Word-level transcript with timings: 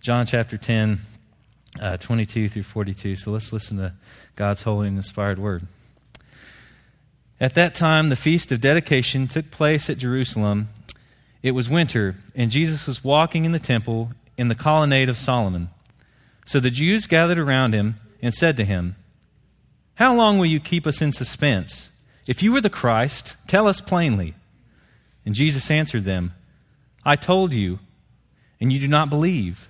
John 0.00 0.24
chapter 0.24 0.56
10, 0.56 0.98
uh, 1.78 1.98
22 1.98 2.48
through 2.48 2.62
42. 2.62 3.16
So 3.16 3.32
let's 3.32 3.52
listen 3.52 3.76
to 3.76 3.92
God's 4.34 4.62
holy 4.62 4.88
and 4.88 4.96
inspired 4.96 5.38
word. 5.38 5.66
At 7.38 7.54
that 7.54 7.74
time, 7.74 8.08
the 8.08 8.16
feast 8.16 8.50
of 8.50 8.62
dedication 8.62 9.28
took 9.28 9.50
place 9.50 9.90
at 9.90 9.98
Jerusalem. 9.98 10.70
It 11.42 11.50
was 11.50 11.68
winter, 11.68 12.14
and 12.34 12.50
Jesus 12.50 12.86
was 12.86 13.04
walking 13.04 13.44
in 13.44 13.52
the 13.52 13.58
temple 13.58 14.12
in 14.38 14.48
the 14.48 14.54
colonnade 14.54 15.10
of 15.10 15.18
Solomon. 15.18 15.68
So 16.46 16.60
the 16.60 16.70
Jews 16.70 17.06
gathered 17.06 17.38
around 17.38 17.74
him 17.74 17.96
and 18.22 18.32
said 18.32 18.56
to 18.56 18.64
him, 18.64 18.96
How 19.96 20.14
long 20.14 20.38
will 20.38 20.46
you 20.46 20.60
keep 20.60 20.86
us 20.86 21.02
in 21.02 21.12
suspense? 21.12 21.90
If 22.26 22.42
you 22.42 22.52
were 22.52 22.62
the 22.62 22.70
Christ, 22.70 23.36
tell 23.48 23.68
us 23.68 23.82
plainly. 23.82 24.34
And 25.26 25.34
Jesus 25.34 25.70
answered 25.70 26.04
them, 26.04 26.32
I 27.04 27.16
told 27.16 27.52
you, 27.52 27.80
and 28.62 28.72
you 28.72 28.80
do 28.80 28.88
not 28.88 29.10
believe. 29.10 29.69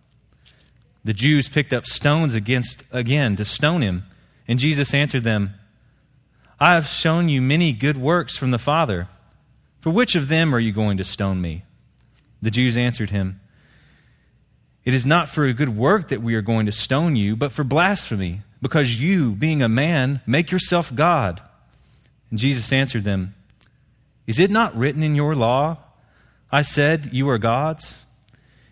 The 1.03 1.13
Jews 1.13 1.49
picked 1.49 1.73
up 1.73 1.85
stones 1.85 2.35
against 2.35 2.83
again 2.91 3.35
to 3.37 3.45
stone 3.45 3.81
him, 3.81 4.03
and 4.47 4.59
Jesus 4.59 4.93
answered 4.93 5.23
them, 5.23 5.55
I 6.59 6.73
have 6.75 6.87
shown 6.87 7.27
you 7.27 7.41
many 7.41 7.73
good 7.73 7.97
works 7.97 8.37
from 8.37 8.51
the 8.51 8.59
Father. 8.59 9.07
For 9.79 9.89
which 9.89 10.15
of 10.15 10.27
them 10.27 10.53
are 10.53 10.59
you 10.59 10.71
going 10.71 10.97
to 10.97 11.03
stone 11.03 11.41
me? 11.41 11.63
The 12.43 12.51
Jews 12.51 12.77
answered 12.77 13.09
him, 13.09 13.41
It 14.85 14.93
is 14.93 15.05
not 15.05 15.29
for 15.29 15.43
a 15.43 15.53
good 15.53 15.75
work 15.75 16.09
that 16.09 16.21
we 16.21 16.35
are 16.35 16.43
going 16.43 16.67
to 16.67 16.71
stone 16.71 17.15
you, 17.15 17.35
but 17.35 17.51
for 17.51 17.63
blasphemy, 17.63 18.41
because 18.61 18.99
you, 18.99 19.31
being 19.31 19.63
a 19.63 19.67
man, 19.67 20.21
make 20.27 20.51
yourself 20.51 20.93
God. 20.93 21.41
And 22.29 22.37
Jesus 22.37 22.71
answered 22.71 23.03
them, 23.03 23.33
Is 24.27 24.37
it 24.37 24.51
not 24.51 24.77
written 24.77 25.01
in 25.01 25.15
your 25.15 25.33
law, 25.33 25.77
I 26.51 26.61
said, 26.61 27.09
You 27.11 27.29
are 27.29 27.39
gods? 27.39 27.95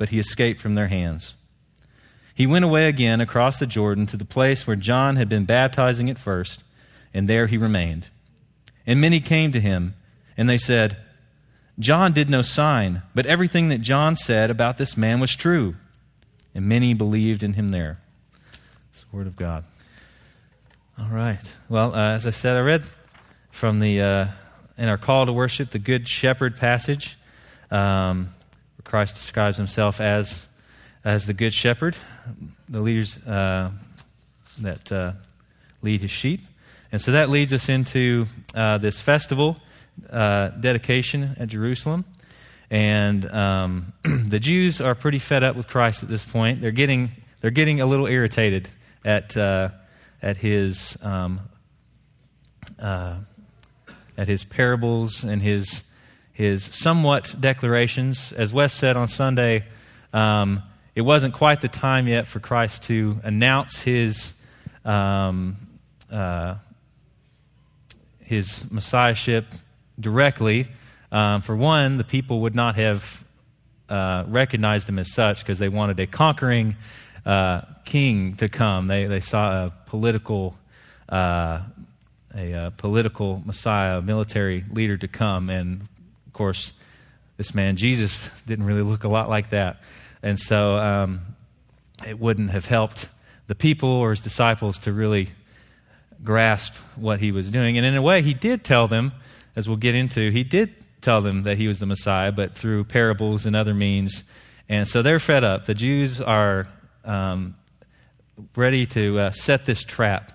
but 0.00 0.08
he 0.08 0.18
escaped 0.18 0.62
from 0.62 0.74
their 0.74 0.88
hands. 0.88 1.34
He 2.34 2.46
went 2.46 2.64
away 2.64 2.88
again 2.88 3.20
across 3.20 3.58
the 3.58 3.66
Jordan 3.66 4.06
to 4.06 4.16
the 4.16 4.24
place 4.24 4.66
where 4.66 4.74
John 4.74 5.16
had 5.16 5.28
been 5.28 5.44
baptizing 5.44 6.08
at 6.08 6.16
first 6.16 6.64
and 7.12 7.28
there 7.28 7.46
he 7.46 7.58
remained. 7.58 8.08
And 8.86 9.00
many 9.00 9.20
came 9.20 9.52
to 9.52 9.60
him, 9.60 9.94
and 10.38 10.48
they 10.48 10.56
said, 10.56 10.96
John 11.78 12.12
did 12.12 12.30
no 12.30 12.40
sign, 12.40 13.02
but 13.14 13.26
everything 13.26 13.68
that 13.68 13.80
John 13.80 14.16
said 14.16 14.50
about 14.50 14.78
this 14.78 14.96
man 14.96 15.20
was 15.20 15.34
true. 15.34 15.76
And 16.54 16.66
many 16.66 16.94
believed 16.94 17.42
in 17.42 17.52
him 17.52 17.70
there. 17.70 17.98
It's 18.92 19.02
the 19.02 19.16
word 19.16 19.26
of 19.26 19.36
God. 19.36 19.64
All 20.98 21.10
right. 21.10 21.38
Well, 21.68 21.94
uh, 21.94 22.12
as 22.12 22.26
I 22.26 22.30
said, 22.30 22.56
I 22.56 22.60
read 22.60 22.84
from 23.50 23.80
the 23.80 24.00
uh, 24.00 24.26
in 24.76 24.88
our 24.88 24.96
call 24.96 25.26
to 25.26 25.32
worship 25.32 25.70
the 25.70 25.78
Good 25.78 26.08
Shepherd 26.08 26.56
passage, 26.56 27.18
um, 27.70 28.34
Christ 28.84 29.16
describes 29.16 29.56
himself 29.56 30.00
as 30.00 30.46
as 31.04 31.26
the 31.26 31.32
Good 31.32 31.54
Shepherd, 31.54 31.96
the 32.68 32.80
leaders 32.80 33.16
uh, 33.18 33.70
that 34.58 34.92
uh, 34.92 35.12
lead 35.82 36.02
his 36.02 36.10
sheep. 36.10 36.40
And 36.92 37.00
so 37.00 37.12
that 37.12 37.28
leads 37.28 37.52
us 37.52 37.68
into 37.68 38.26
uh, 38.54 38.78
this 38.78 39.00
festival 39.00 39.56
uh, 40.10 40.48
dedication 40.48 41.36
at 41.38 41.48
Jerusalem. 41.48 42.04
And 42.70 43.28
um, 43.30 43.92
the 44.04 44.38
Jews 44.38 44.80
are 44.80 44.94
pretty 44.94 45.18
fed 45.18 45.42
up 45.42 45.56
with 45.56 45.68
Christ 45.68 46.02
at 46.02 46.08
this 46.08 46.22
point. 46.22 46.60
They're 46.60 46.70
getting, 46.70 47.10
they're 47.40 47.50
getting 47.50 47.80
a 47.80 47.86
little 47.86 48.06
irritated 48.06 48.68
at, 49.04 49.36
uh, 49.36 49.70
at, 50.22 50.36
his, 50.36 50.96
um, 51.02 51.40
uh, 52.78 53.16
at 54.18 54.28
his 54.28 54.44
parables 54.44 55.24
and 55.24 55.40
his, 55.40 55.82
his 56.40 56.64
somewhat 56.64 57.34
declarations. 57.38 58.32
As 58.32 58.52
Wes 58.52 58.72
said 58.72 58.96
on 58.96 59.08
Sunday, 59.08 59.64
um, 60.12 60.62
it 60.94 61.02
wasn't 61.02 61.34
quite 61.34 61.60
the 61.60 61.68
time 61.68 62.08
yet 62.08 62.26
for 62.26 62.40
Christ 62.40 62.84
to 62.84 63.20
announce 63.22 63.80
his. 63.80 64.32
Um, 64.84 65.56
uh, 66.10 66.56
his 68.30 68.64
messiahship 68.70 69.44
directly. 69.98 70.68
Um, 71.10 71.42
for 71.42 71.56
one, 71.56 71.96
the 71.96 72.04
people 72.04 72.42
would 72.42 72.54
not 72.54 72.76
have 72.76 73.24
uh, 73.88 74.22
recognized 74.28 74.88
him 74.88 75.00
as 75.00 75.12
such 75.12 75.40
because 75.40 75.58
they 75.58 75.68
wanted 75.68 75.98
a 75.98 76.06
conquering 76.06 76.76
uh, 77.26 77.62
king 77.84 78.36
to 78.36 78.48
come. 78.48 78.86
They, 78.86 79.06
they 79.06 79.18
saw 79.18 79.66
a 79.66 79.72
political, 79.86 80.56
uh, 81.08 81.62
a, 82.36 82.52
a, 82.52 82.70
political 82.76 83.42
messiah, 83.44 83.98
a 83.98 84.02
military 84.02 84.64
leader 84.70 84.96
to 84.96 85.08
come. 85.08 85.50
And 85.50 85.88
course, 86.40 86.72
this 87.36 87.54
man, 87.54 87.76
Jesus, 87.76 88.30
didn't 88.46 88.64
really 88.64 88.80
look 88.80 89.04
a 89.04 89.08
lot 89.08 89.28
like 89.28 89.50
that. 89.50 89.82
And 90.22 90.40
so 90.40 90.76
um, 90.76 91.20
it 92.08 92.18
wouldn't 92.18 92.48
have 92.48 92.64
helped 92.64 93.10
the 93.46 93.54
people 93.54 93.90
or 93.90 94.08
his 94.08 94.22
disciples 94.22 94.78
to 94.80 94.92
really 94.94 95.28
grasp 96.24 96.72
what 96.96 97.20
he 97.20 97.30
was 97.30 97.50
doing. 97.50 97.76
And 97.76 97.84
in 97.84 97.94
a 97.94 98.00
way, 98.00 98.22
he 98.22 98.32
did 98.32 98.64
tell 98.64 98.88
them, 98.88 99.12
as 99.54 99.68
we'll 99.68 99.76
get 99.76 99.94
into, 99.94 100.30
he 100.30 100.42
did 100.42 100.74
tell 101.02 101.20
them 101.20 101.42
that 101.42 101.58
he 101.58 101.68
was 101.68 101.78
the 101.78 101.84
Messiah, 101.84 102.32
but 102.32 102.54
through 102.54 102.84
parables 102.84 103.44
and 103.44 103.54
other 103.54 103.74
means. 103.74 104.24
And 104.66 104.88
so 104.88 105.02
they're 105.02 105.18
fed 105.18 105.44
up. 105.44 105.66
The 105.66 105.74
Jews 105.74 106.22
are 106.22 106.68
um, 107.04 107.54
ready 108.56 108.86
to 108.86 109.18
uh, 109.18 109.30
set 109.32 109.66
this 109.66 109.84
trap. 109.84 110.32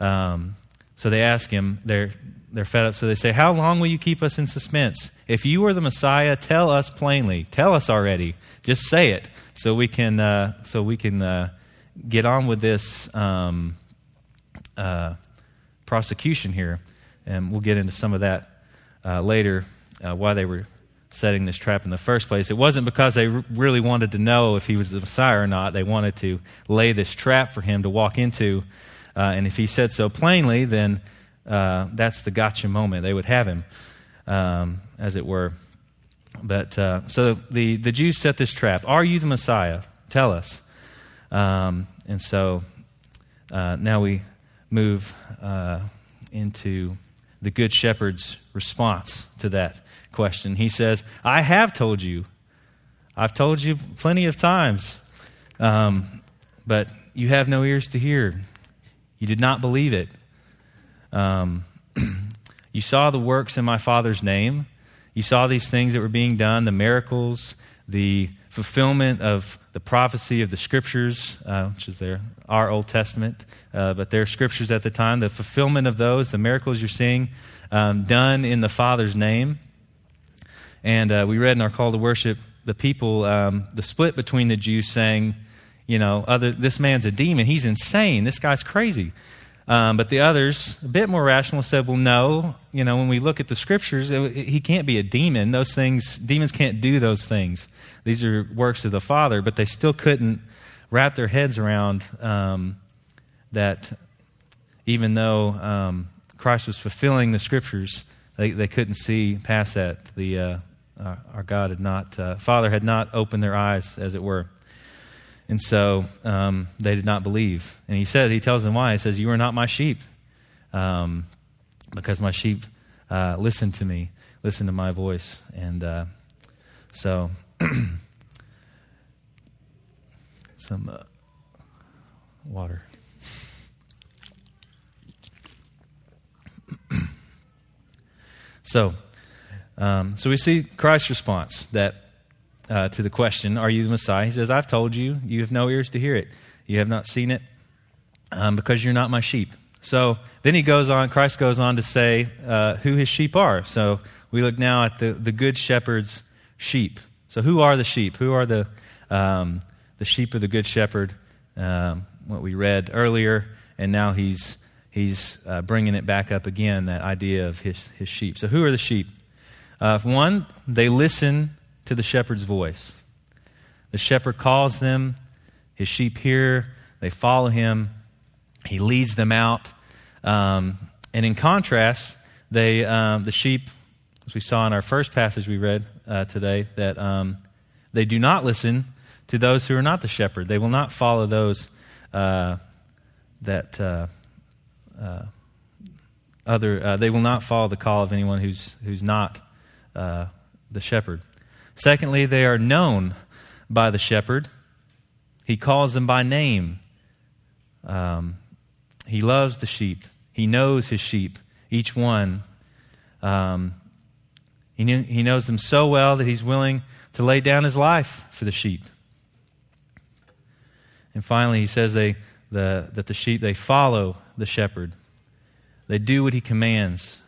Um, 0.00 0.56
so 0.96 1.10
they 1.10 1.22
ask 1.22 1.48
him, 1.48 1.78
they're, 1.84 2.10
they're 2.52 2.64
fed 2.64 2.86
up. 2.86 2.96
So 2.96 3.06
they 3.06 3.14
say, 3.14 3.30
How 3.30 3.52
long 3.52 3.78
will 3.78 3.86
you 3.86 3.98
keep 3.98 4.20
us 4.24 4.36
in 4.40 4.48
suspense? 4.48 5.12
If 5.28 5.46
you 5.46 5.64
are 5.66 5.74
the 5.74 5.80
Messiah, 5.80 6.34
tell 6.34 6.70
us 6.70 6.90
plainly. 6.90 7.46
Tell 7.50 7.74
us 7.74 7.88
already. 7.88 8.34
Just 8.64 8.88
say 8.88 9.10
it 9.10 9.28
so 9.54 9.74
we 9.74 9.86
can, 9.86 10.18
uh, 10.18 10.64
so 10.64 10.82
we 10.82 10.96
can 10.96 11.22
uh, 11.22 11.50
get 12.08 12.24
on 12.24 12.48
with 12.48 12.60
this. 12.60 13.08
Um, 13.14 13.76
uh, 14.76 15.14
prosecution 15.88 16.52
here. 16.52 16.80
And 17.26 17.50
we'll 17.50 17.60
get 17.60 17.76
into 17.76 17.92
some 17.92 18.14
of 18.14 18.20
that 18.20 18.62
uh, 19.04 19.20
later, 19.20 19.64
uh, 20.06 20.14
why 20.14 20.34
they 20.34 20.44
were 20.44 20.66
setting 21.10 21.46
this 21.46 21.56
trap 21.56 21.84
in 21.84 21.90
the 21.90 21.98
first 21.98 22.28
place. 22.28 22.50
It 22.50 22.56
wasn't 22.56 22.84
because 22.84 23.14
they 23.14 23.26
really 23.26 23.80
wanted 23.80 24.12
to 24.12 24.18
know 24.18 24.56
if 24.56 24.66
he 24.66 24.76
was 24.76 24.90
the 24.90 25.00
Messiah 25.00 25.38
or 25.38 25.46
not. 25.46 25.72
They 25.72 25.82
wanted 25.82 26.16
to 26.16 26.40
lay 26.68 26.92
this 26.92 27.12
trap 27.14 27.54
for 27.54 27.62
him 27.62 27.82
to 27.82 27.90
walk 27.90 28.18
into. 28.18 28.62
Uh, 29.16 29.20
and 29.20 29.46
if 29.46 29.56
he 29.56 29.66
said 29.66 29.90
so 29.92 30.08
plainly, 30.08 30.64
then 30.66 31.00
uh, 31.46 31.88
that's 31.94 32.22
the 32.22 32.30
gotcha 32.30 32.68
moment. 32.68 33.02
They 33.02 33.14
would 33.14 33.24
have 33.24 33.46
him, 33.46 33.64
um, 34.28 34.80
as 34.98 35.16
it 35.16 35.26
were. 35.26 35.52
But 36.40 36.78
uh, 36.78 37.08
so 37.08 37.34
the, 37.50 37.76
the 37.76 37.90
Jews 37.90 38.18
set 38.18 38.36
this 38.36 38.52
trap. 38.52 38.84
Are 38.86 39.02
you 39.02 39.18
the 39.18 39.26
Messiah? 39.26 39.82
Tell 40.10 40.32
us. 40.32 40.62
Um, 41.32 41.88
and 42.06 42.22
so 42.22 42.62
uh, 43.50 43.76
now 43.76 44.00
we 44.00 44.22
move 44.70 45.12
uh, 45.42 45.80
into 46.30 46.96
the 47.42 47.50
Good 47.50 47.72
Shepherd's 47.72 48.36
response 48.52 49.26
to 49.38 49.50
that 49.50 49.80
question. 50.12 50.54
He 50.54 50.68
says, 50.68 51.02
I 51.24 51.40
have 51.40 51.72
told 51.72 52.02
you. 52.02 52.24
I've 53.16 53.34
told 53.34 53.60
you 53.60 53.76
plenty 53.96 54.26
of 54.26 54.36
times, 54.36 54.96
um, 55.58 56.22
but 56.66 56.88
you 57.14 57.28
have 57.28 57.48
no 57.48 57.64
ears 57.64 57.88
to 57.88 57.98
hear. 57.98 58.40
You 59.18 59.26
did 59.26 59.40
not 59.40 59.60
believe 59.60 59.92
it. 59.92 60.08
Um, 61.12 61.64
you 62.72 62.80
saw 62.80 63.10
the 63.10 63.18
works 63.18 63.58
in 63.58 63.64
my 63.64 63.78
Father's 63.78 64.22
name. 64.22 64.66
You 65.14 65.22
saw 65.22 65.46
these 65.46 65.68
things 65.68 65.94
that 65.94 66.00
were 66.00 66.08
being 66.08 66.36
done, 66.36 66.64
the 66.64 66.72
miracles, 66.72 67.54
the 67.88 68.28
fulfillment 68.50 69.20
of 69.20 69.58
the 69.72 69.80
prophecy 69.80 70.42
of 70.42 70.50
the 70.50 70.56
scriptures, 70.56 71.38
uh, 71.46 71.68
which 71.70 71.88
is 71.88 71.98
their, 71.98 72.20
our 72.48 72.70
Old 72.70 72.88
Testament, 72.88 73.44
uh, 73.72 73.94
but 73.94 74.10
their 74.10 74.26
scriptures 74.26 74.70
at 74.70 74.82
the 74.82 74.90
time, 74.90 75.20
the 75.20 75.28
fulfillment 75.28 75.86
of 75.86 75.96
those, 75.96 76.30
the 76.30 76.38
miracles 76.38 76.80
you're 76.80 76.88
seeing 76.88 77.28
um, 77.70 78.04
done 78.04 78.44
in 78.44 78.60
the 78.60 78.68
Father's 78.68 79.16
name. 79.16 79.58
And 80.84 81.10
uh, 81.10 81.24
we 81.28 81.38
read 81.38 81.56
in 81.56 81.62
our 81.62 81.70
call 81.70 81.92
to 81.92 81.98
worship 81.98 82.38
the 82.64 82.74
people, 82.74 83.24
um, 83.24 83.66
the 83.74 83.82
split 83.82 84.16
between 84.16 84.48
the 84.48 84.56
Jews 84.56 84.90
saying, 84.90 85.34
you 85.86 85.98
know, 85.98 86.24
other, 86.28 86.52
this 86.52 86.78
man's 86.78 87.06
a 87.06 87.10
demon. 87.10 87.46
He's 87.46 87.64
insane. 87.64 88.24
This 88.24 88.38
guy's 88.38 88.62
crazy. 88.62 89.12
Um, 89.68 89.98
but 89.98 90.08
the 90.08 90.20
others, 90.20 90.78
a 90.82 90.88
bit 90.88 91.10
more 91.10 91.22
rational, 91.22 91.62
said, 91.62 91.86
well, 91.86 91.98
no. 91.98 92.54
You 92.72 92.84
know, 92.84 92.96
when 92.96 93.08
we 93.08 93.20
look 93.20 93.38
at 93.38 93.48
the 93.48 93.54
scriptures, 93.54 94.10
it, 94.10 94.20
it, 94.20 94.48
he 94.48 94.60
can't 94.60 94.86
be 94.86 94.98
a 94.98 95.02
demon. 95.02 95.50
Those 95.50 95.74
things, 95.74 96.16
demons 96.16 96.52
can't 96.52 96.80
do 96.80 96.98
those 96.98 97.24
things. 97.24 97.68
These 98.04 98.24
are 98.24 98.48
works 98.54 98.86
of 98.86 98.92
the 98.92 99.00
Father. 99.00 99.42
But 99.42 99.56
they 99.56 99.66
still 99.66 99.92
couldn't 99.92 100.40
wrap 100.90 101.16
their 101.16 101.26
heads 101.26 101.58
around 101.58 102.02
um, 102.20 102.78
that 103.52 103.92
even 104.86 105.12
though 105.12 105.50
um, 105.50 106.08
Christ 106.38 106.66
was 106.66 106.78
fulfilling 106.78 107.32
the 107.32 107.38
scriptures, 107.38 108.04
they, 108.38 108.52
they 108.52 108.68
couldn't 108.68 108.94
see 108.94 109.36
past 109.36 109.74
that. 109.74 109.98
The, 110.14 110.38
uh, 110.38 110.58
our, 110.98 111.42
God 111.42 111.70
had 111.70 111.80
not, 111.80 112.18
uh, 112.18 112.36
Father 112.36 112.70
had 112.70 112.82
not 112.82 113.14
opened 113.14 113.42
their 113.42 113.54
eyes, 113.54 113.98
as 113.98 114.14
it 114.14 114.22
were. 114.22 114.48
And 115.48 115.60
so 115.60 116.04
um, 116.24 116.68
they 116.78 116.94
did 116.94 117.06
not 117.06 117.22
believe. 117.22 117.74
And 117.88 117.96
he 117.96 118.04
says, 118.04 118.30
he 118.30 118.40
tells 118.40 118.62
them 118.62 118.74
why. 118.74 118.92
He 118.92 118.98
says, 118.98 119.18
You 119.18 119.30
are 119.30 119.38
not 119.38 119.54
my 119.54 119.64
sheep, 119.66 119.98
um, 120.72 121.26
because 121.94 122.20
my 122.20 122.32
sheep 122.32 122.64
uh, 123.10 123.36
listen 123.38 123.72
to 123.72 123.84
me, 123.84 124.10
listen 124.42 124.66
to 124.66 124.72
my 124.72 124.90
voice. 124.90 125.38
And 125.54 125.82
uh, 125.82 126.04
so, 126.92 127.30
some 130.58 130.90
uh, 130.92 131.04
water. 132.44 132.82
so, 138.62 138.92
um, 139.78 140.18
so 140.18 140.28
we 140.28 140.36
see 140.36 140.64
Christ's 140.64 141.08
response 141.08 141.66
that 141.72 142.07
uh, 142.70 142.88
to 142.90 143.02
the 143.02 143.10
question, 143.10 143.58
Are 143.58 143.70
you 143.70 143.84
the 143.84 143.90
Messiah? 143.90 144.26
He 144.26 144.32
says, 144.32 144.50
I've 144.50 144.66
told 144.66 144.94
you, 144.94 145.16
you 145.24 145.40
have 145.40 145.52
no 145.52 145.68
ears 145.68 145.90
to 145.90 146.00
hear 146.00 146.16
it. 146.16 146.28
You 146.66 146.78
have 146.78 146.88
not 146.88 147.06
seen 147.06 147.30
it 147.30 147.42
um, 148.30 148.56
because 148.56 148.84
you're 148.84 148.94
not 148.94 149.10
my 149.10 149.20
sheep. 149.20 149.50
So 149.80 150.18
then 150.42 150.54
he 150.54 150.62
goes 150.62 150.90
on, 150.90 151.08
Christ 151.08 151.38
goes 151.38 151.60
on 151.60 151.76
to 151.76 151.82
say 151.82 152.28
uh, 152.46 152.76
who 152.76 152.96
his 152.96 153.08
sheep 153.08 153.36
are. 153.36 153.64
So 153.64 154.00
we 154.30 154.42
look 154.42 154.58
now 154.58 154.84
at 154.84 154.98
the, 154.98 155.12
the 155.12 155.32
good 155.32 155.56
shepherd's 155.56 156.22
sheep. 156.56 157.00
So 157.28 157.42
who 157.42 157.60
are 157.60 157.76
the 157.76 157.84
sheep? 157.84 158.16
Who 158.16 158.32
are 158.32 158.46
the, 158.46 158.66
um, 159.10 159.60
the 159.98 160.04
sheep 160.04 160.34
of 160.34 160.40
the 160.40 160.48
good 160.48 160.66
shepherd? 160.66 161.14
Um, 161.56 162.06
what 162.26 162.42
we 162.42 162.54
read 162.54 162.90
earlier, 162.92 163.46
and 163.78 163.90
now 163.90 164.12
he's, 164.12 164.58
he's 164.90 165.38
uh, 165.46 165.62
bringing 165.62 165.94
it 165.94 166.04
back 166.04 166.30
up 166.30 166.46
again, 166.46 166.86
that 166.86 167.00
idea 167.00 167.48
of 167.48 167.58
his, 167.58 167.86
his 167.98 168.08
sheep. 168.08 168.38
So 168.38 168.46
who 168.46 168.64
are 168.64 168.70
the 168.70 168.78
sheep? 168.78 169.06
Uh, 169.80 169.98
one, 170.00 170.46
they 170.66 170.88
listen 170.88 171.56
to 171.88 171.94
the 171.94 172.02
shepherd's 172.02 172.42
voice. 172.42 172.92
The 173.92 173.98
shepherd 173.98 174.36
calls 174.36 174.78
them, 174.78 175.16
his 175.74 175.88
sheep 175.88 176.18
hear, 176.18 176.66
they 177.00 177.08
follow 177.08 177.48
him, 177.48 177.90
he 178.66 178.78
leads 178.78 179.14
them 179.14 179.32
out. 179.32 179.72
Um, 180.22 180.78
and 181.14 181.24
in 181.24 181.34
contrast, 181.34 182.18
they, 182.50 182.84
um, 182.84 183.24
the 183.24 183.32
sheep, 183.32 183.70
as 184.26 184.34
we 184.34 184.40
saw 184.40 184.66
in 184.66 184.74
our 184.74 184.82
first 184.82 185.12
passage 185.12 185.48
we 185.48 185.56
read 185.56 185.86
uh, 186.06 186.26
today, 186.26 186.66
that 186.76 186.98
um, 186.98 187.38
they 187.94 188.04
do 188.04 188.18
not 188.18 188.44
listen 188.44 188.84
to 189.28 189.38
those 189.38 189.66
who 189.66 189.74
are 189.74 189.82
not 189.82 190.02
the 190.02 190.08
shepherd. 190.08 190.46
They 190.46 190.58
will 190.58 190.68
not 190.68 190.92
follow 190.92 191.26
those 191.26 191.68
uh, 192.12 192.58
that 193.42 193.80
uh, 193.80 194.06
uh 195.00 195.22
other. 196.46 196.84
Uh, 196.84 196.96
they 196.96 197.10
will 197.10 197.20
not 197.20 197.42
follow 197.42 197.68
the 197.68 197.76
call 197.76 198.02
of 198.02 198.12
anyone 198.12 198.40
who's 198.40 198.74
who's 198.82 199.02
not 199.02 199.38
uh, 199.94 200.26
the 200.70 200.80
shepherd. 200.80 201.22
Secondly, 201.78 202.26
they 202.26 202.44
are 202.44 202.58
known 202.58 203.14
by 203.70 203.90
the 203.90 203.98
shepherd. 203.98 204.48
He 205.44 205.56
calls 205.56 205.94
them 205.94 206.08
by 206.08 206.24
name. 206.24 206.80
Um, 207.84 208.36
he 209.06 209.22
loves 209.22 209.58
the 209.58 209.66
sheep. 209.66 210.04
He 210.32 210.48
knows 210.48 210.88
his 210.88 211.00
sheep, 211.00 211.38
each 211.70 211.94
one. 211.94 212.42
Um, 213.22 213.74
he, 214.74 214.84
knew, 214.84 215.02
he 215.02 215.22
knows 215.22 215.46
them 215.46 215.56
so 215.56 215.86
well 215.86 216.16
that 216.16 216.26
he's 216.26 216.42
willing 216.42 216.82
to 217.14 217.22
lay 217.22 217.40
down 217.40 217.62
his 217.62 217.76
life 217.76 218.24
for 218.32 218.44
the 218.44 218.50
sheep. 218.50 218.82
And 221.14 221.24
finally, 221.24 221.60
he 221.60 221.66
says 221.66 221.94
they, 221.94 222.16
the, 222.50 222.90
that 222.94 223.06
the 223.06 223.14
sheep, 223.14 223.40
they 223.40 223.54
follow 223.54 224.16
the 224.36 224.46
shepherd. 224.46 224.94
They 225.86 225.98
do 225.98 226.24
what 226.24 226.34
he 226.34 226.40
commands. 226.40 227.20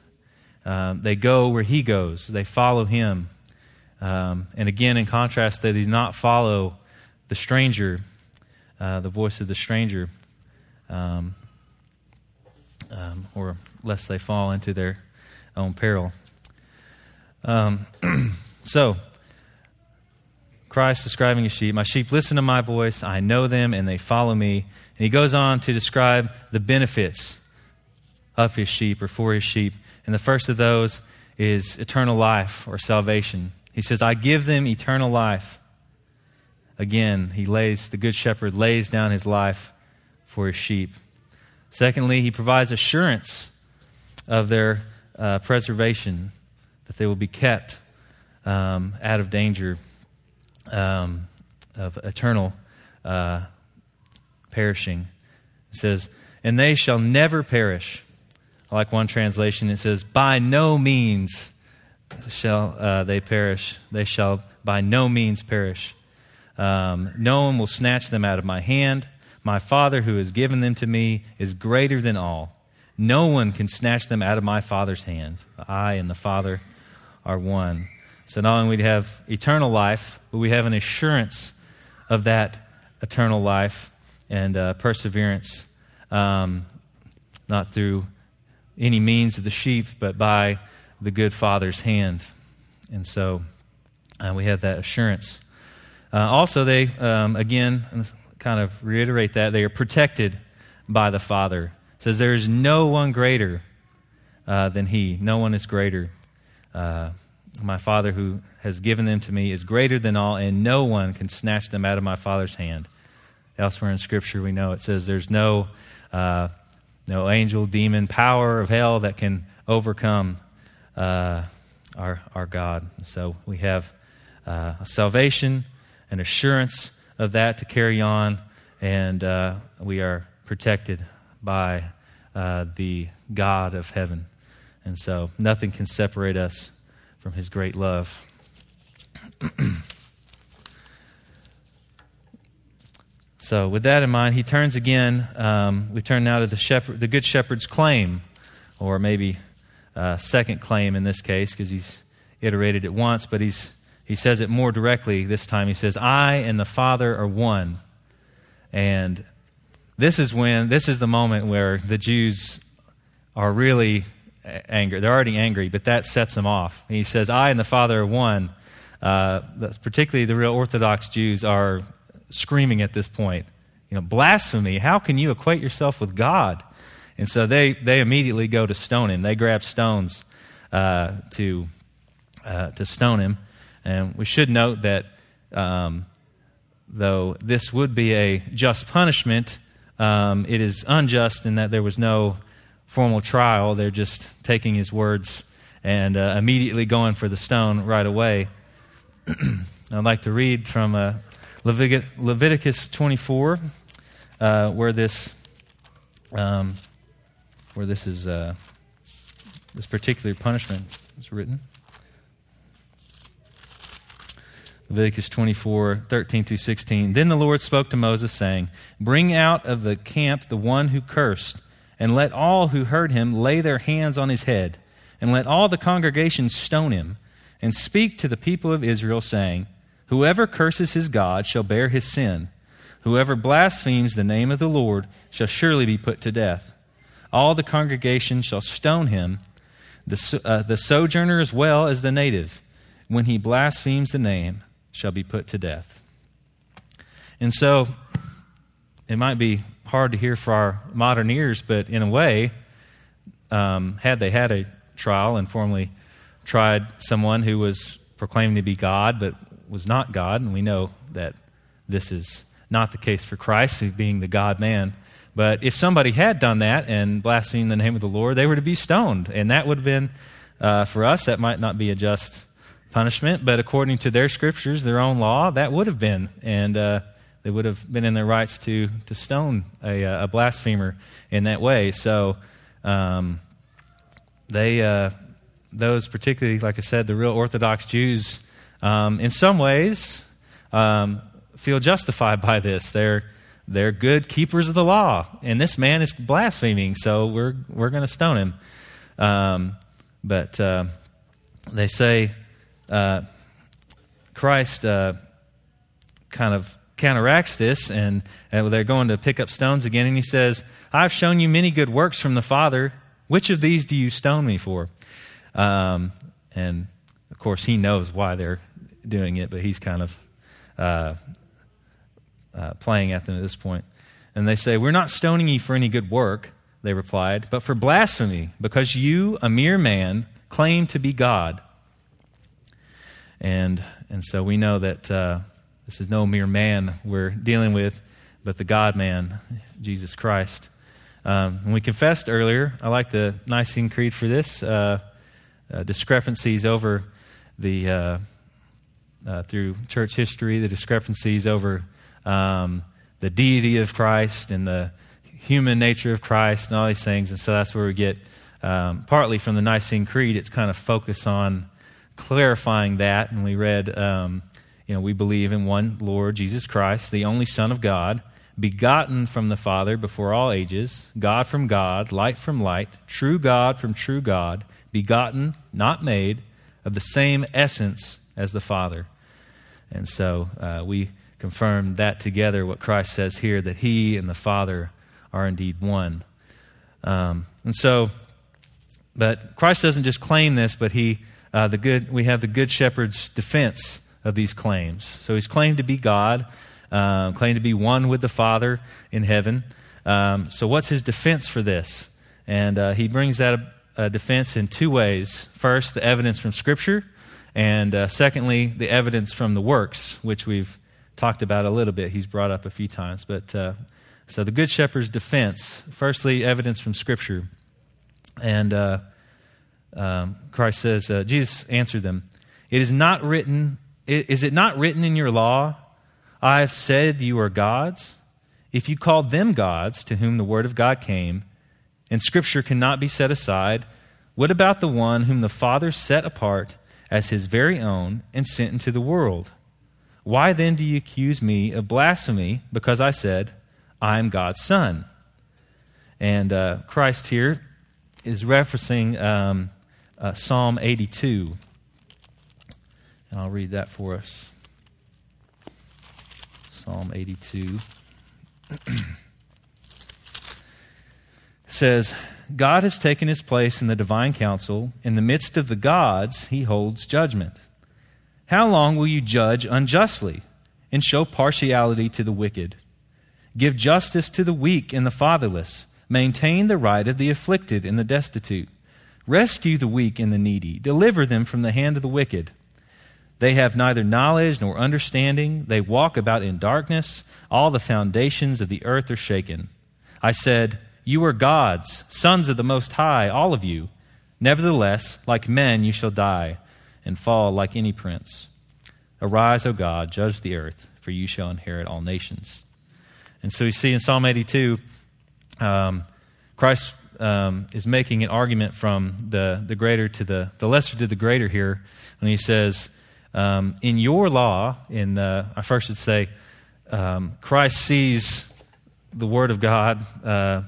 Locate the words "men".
495.49-495.85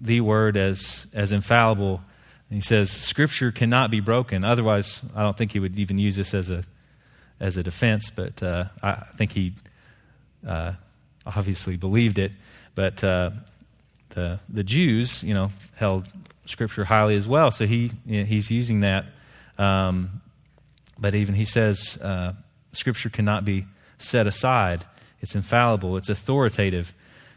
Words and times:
the 0.00 0.20
Word, 0.20 0.56
as, 0.56 1.06
as 1.12 1.32
infallible 1.32 2.00
and 2.48 2.56
he 2.56 2.60
says, 2.60 2.90
Scripture 2.90 3.50
cannot 3.50 3.90
be 3.90 4.00
broken. 4.00 4.44
Otherwise, 4.44 5.00
I 5.14 5.22
don't 5.22 5.36
think 5.36 5.52
he 5.52 5.58
would 5.58 5.78
even 5.78 5.98
use 5.98 6.16
this 6.16 6.32
as 6.32 6.50
a, 6.50 6.62
as 7.40 7.56
a 7.56 7.62
defense, 7.62 8.10
but 8.14 8.40
uh, 8.42 8.66
I 8.82 9.04
think 9.16 9.32
he 9.32 9.54
uh, 10.46 10.72
obviously 11.26 11.76
believed 11.76 12.18
it. 12.18 12.32
But 12.74 13.02
uh, 13.02 13.30
the, 14.10 14.38
the 14.48 14.62
Jews, 14.62 15.22
you 15.22 15.34
know, 15.34 15.50
held 15.74 16.06
Scripture 16.46 16.84
highly 16.84 17.16
as 17.16 17.26
well. 17.26 17.50
So 17.50 17.66
he, 17.66 17.90
you 18.06 18.20
know, 18.20 18.24
he's 18.24 18.50
using 18.50 18.80
that. 18.80 19.06
Um, 19.58 20.20
but 20.98 21.14
even 21.14 21.34
he 21.34 21.44
says, 21.44 21.98
uh, 22.00 22.32
Scripture 22.72 23.10
cannot 23.10 23.44
be 23.44 23.66
set 23.98 24.26
aside. 24.26 24.84
It's 25.20 25.34
infallible, 25.34 25.96
it's 25.96 26.10
authoritative. 26.10 26.94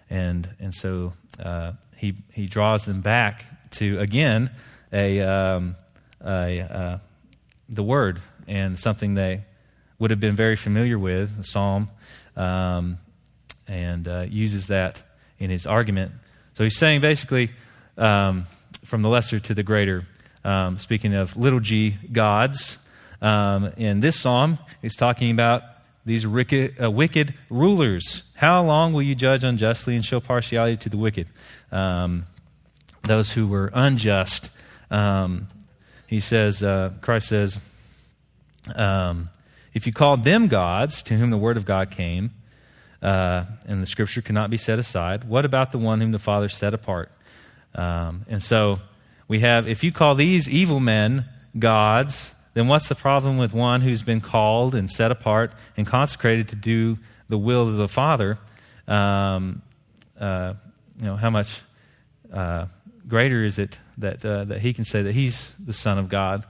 And, 0.10 0.48
and 0.60 0.74
so 0.74 1.14
uh, 1.44 1.74
he, 1.98 2.16
he 2.34 2.46
draws 2.46 2.86
them 2.86 3.02
back 3.02 3.46
to, 3.72 4.00
again, 4.00 4.52
a, 4.92 5.22
um, 5.22 5.76
a 6.22 6.60
uh, 6.62 6.98
the 7.68 7.84
word 7.84 8.22
and 8.48 8.78
something 8.78 9.14
they 9.14 9.44
would 10.00 10.12
have 10.12 10.20
been 10.20 10.36
very 10.36 10.56
familiar 10.56 10.98
with, 10.98 11.36
the 11.38 11.44
psalm, 11.44 11.90
um, 12.36 12.98
and 13.68 14.08
uh, 14.08 14.26
uses 14.30 14.68
that 14.68 15.00
in 15.38 15.50
his 15.50 15.66
argument. 15.66 16.12
So 16.56 16.64
he's 16.64 16.78
saying 16.78 17.02
basically 17.02 17.52
um, 17.98 18.48
from 18.86 19.02
the 19.02 19.10
lesser 19.10 19.40
to 19.40 19.54
the 19.54 19.64
greater. 19.64 20.08
Um, 20.44 20.78
speaking 20.78 21.14
of 21.14 21.36
little 21.36 21.60
g 21.60 21.98
gods, 22.12 22.78
um, 23.22 23.74
in 23.78 24.00
this 24.00 24.20
psalm, 24.20 24.58
he's 24.82 24.96
talking 24.96 25.32
about 25.32 25.64
these 26.06 26.26
wicked, 26.26 26.82
uh, 26.82 26.90
wicked, 26.90 27.34
rulers. 27.50 28.24
How 28.36 28.64
long 28.64 28.94
will 28.94 29.02
you 29.02 29.16
judge 29.16 29.44
unjustly 29.44 29.96
and 29.96 30.04
show 30.04 30.22
partiality 30.22 30.78
to 30.78 30.90
the 30.90 30.98
wicked? 30.98 31.28
Um, 31.72 32.26
those 33.04 33.32
who 33.32 33.48
were 33.48 33.70
unjust 33.74 34.50
um, 34.92 35.48
he 36.08 36.20
says, 36.20 36.64
uh, 36.64 36.92
Christ 37.02 37.28
says, 37.28 37.60
um, 38.76 39.30
if 39.74 39.86
you 39.86 39.94
call 39.94 40.18
them 40.18 40.48
gods 40.48 41.04
to 41.04 41.16
whom 41.16 41.30
the 41.30 41.38
word 41.38 41.58
of 41.58 41.66
God 41.66 41.92
came, 41.92 42.32
uh, 43.02 43.46
and 43.66 43.82
the 43.82 43.86
scripture 43.86 44.22
cannot 44.22 44.50
be 44.50 44.58
set 44.58 44.80
aside, 44.80 45.24
what 45.24 45.46
about 45.46 45.72
the 45.72 45.78
one 45.78 46.02
whom 46.02 46.12
the 46.12 46.20
Father 46.20 46.50
set 46.50 46.74
apart? 46.74 47.12
Um, 47.76 48.26
and 48.28 48.42
so 48.42 48.80
we 49.28 49.40
have, 49.42 49.68
if 49.68 49.84
you 49.84 49.92
call 49.92 50.16
these 50.16 50.50
evil 50.50 50.80
men 50.80 51.26
gods, 51.58 52.34
then 52.56 52.68
what's 52.68 52.90
the 52.90 52.96
problem 52.96 53.38
with 53.38 53.54
one 53.54 53.82
who's 53.82 54.02
been 54.02 54.22
called 54.22 54.76
and 54.76 54.90
set 54.90 55.12
apart 55.12 55.54
and 55.78 55.86
consecrated 55.86 56.50
to 56.50 56.56
do 56.56 56.98
the 57.30 57.38
will 57.38 57.68
of 57.68 57.76
the 57.76 57.88
Father? 57.88 58.40
Um, 58.88 59.62
uh, 60.20 60.56
you 61.00 61.06
know, 61.06 61.16
how 61.16 61.30
much 61.30 61.62
uh, 62.34 62.66
greater 63.08 63.46
is 63.46 63.60
it 63.60 63.78
that, 64.00 64.26
uh, 64.26 64.46
that 64.46 64.62
he 64.62 64.74
can 64.74 64.84
say 64.84 65.04
that 65.04 65.14
he's 65.14 65.54
the 65.64 65.74
Son 65.74 65.98
of 65.98 66.10
God? 66.10 66.46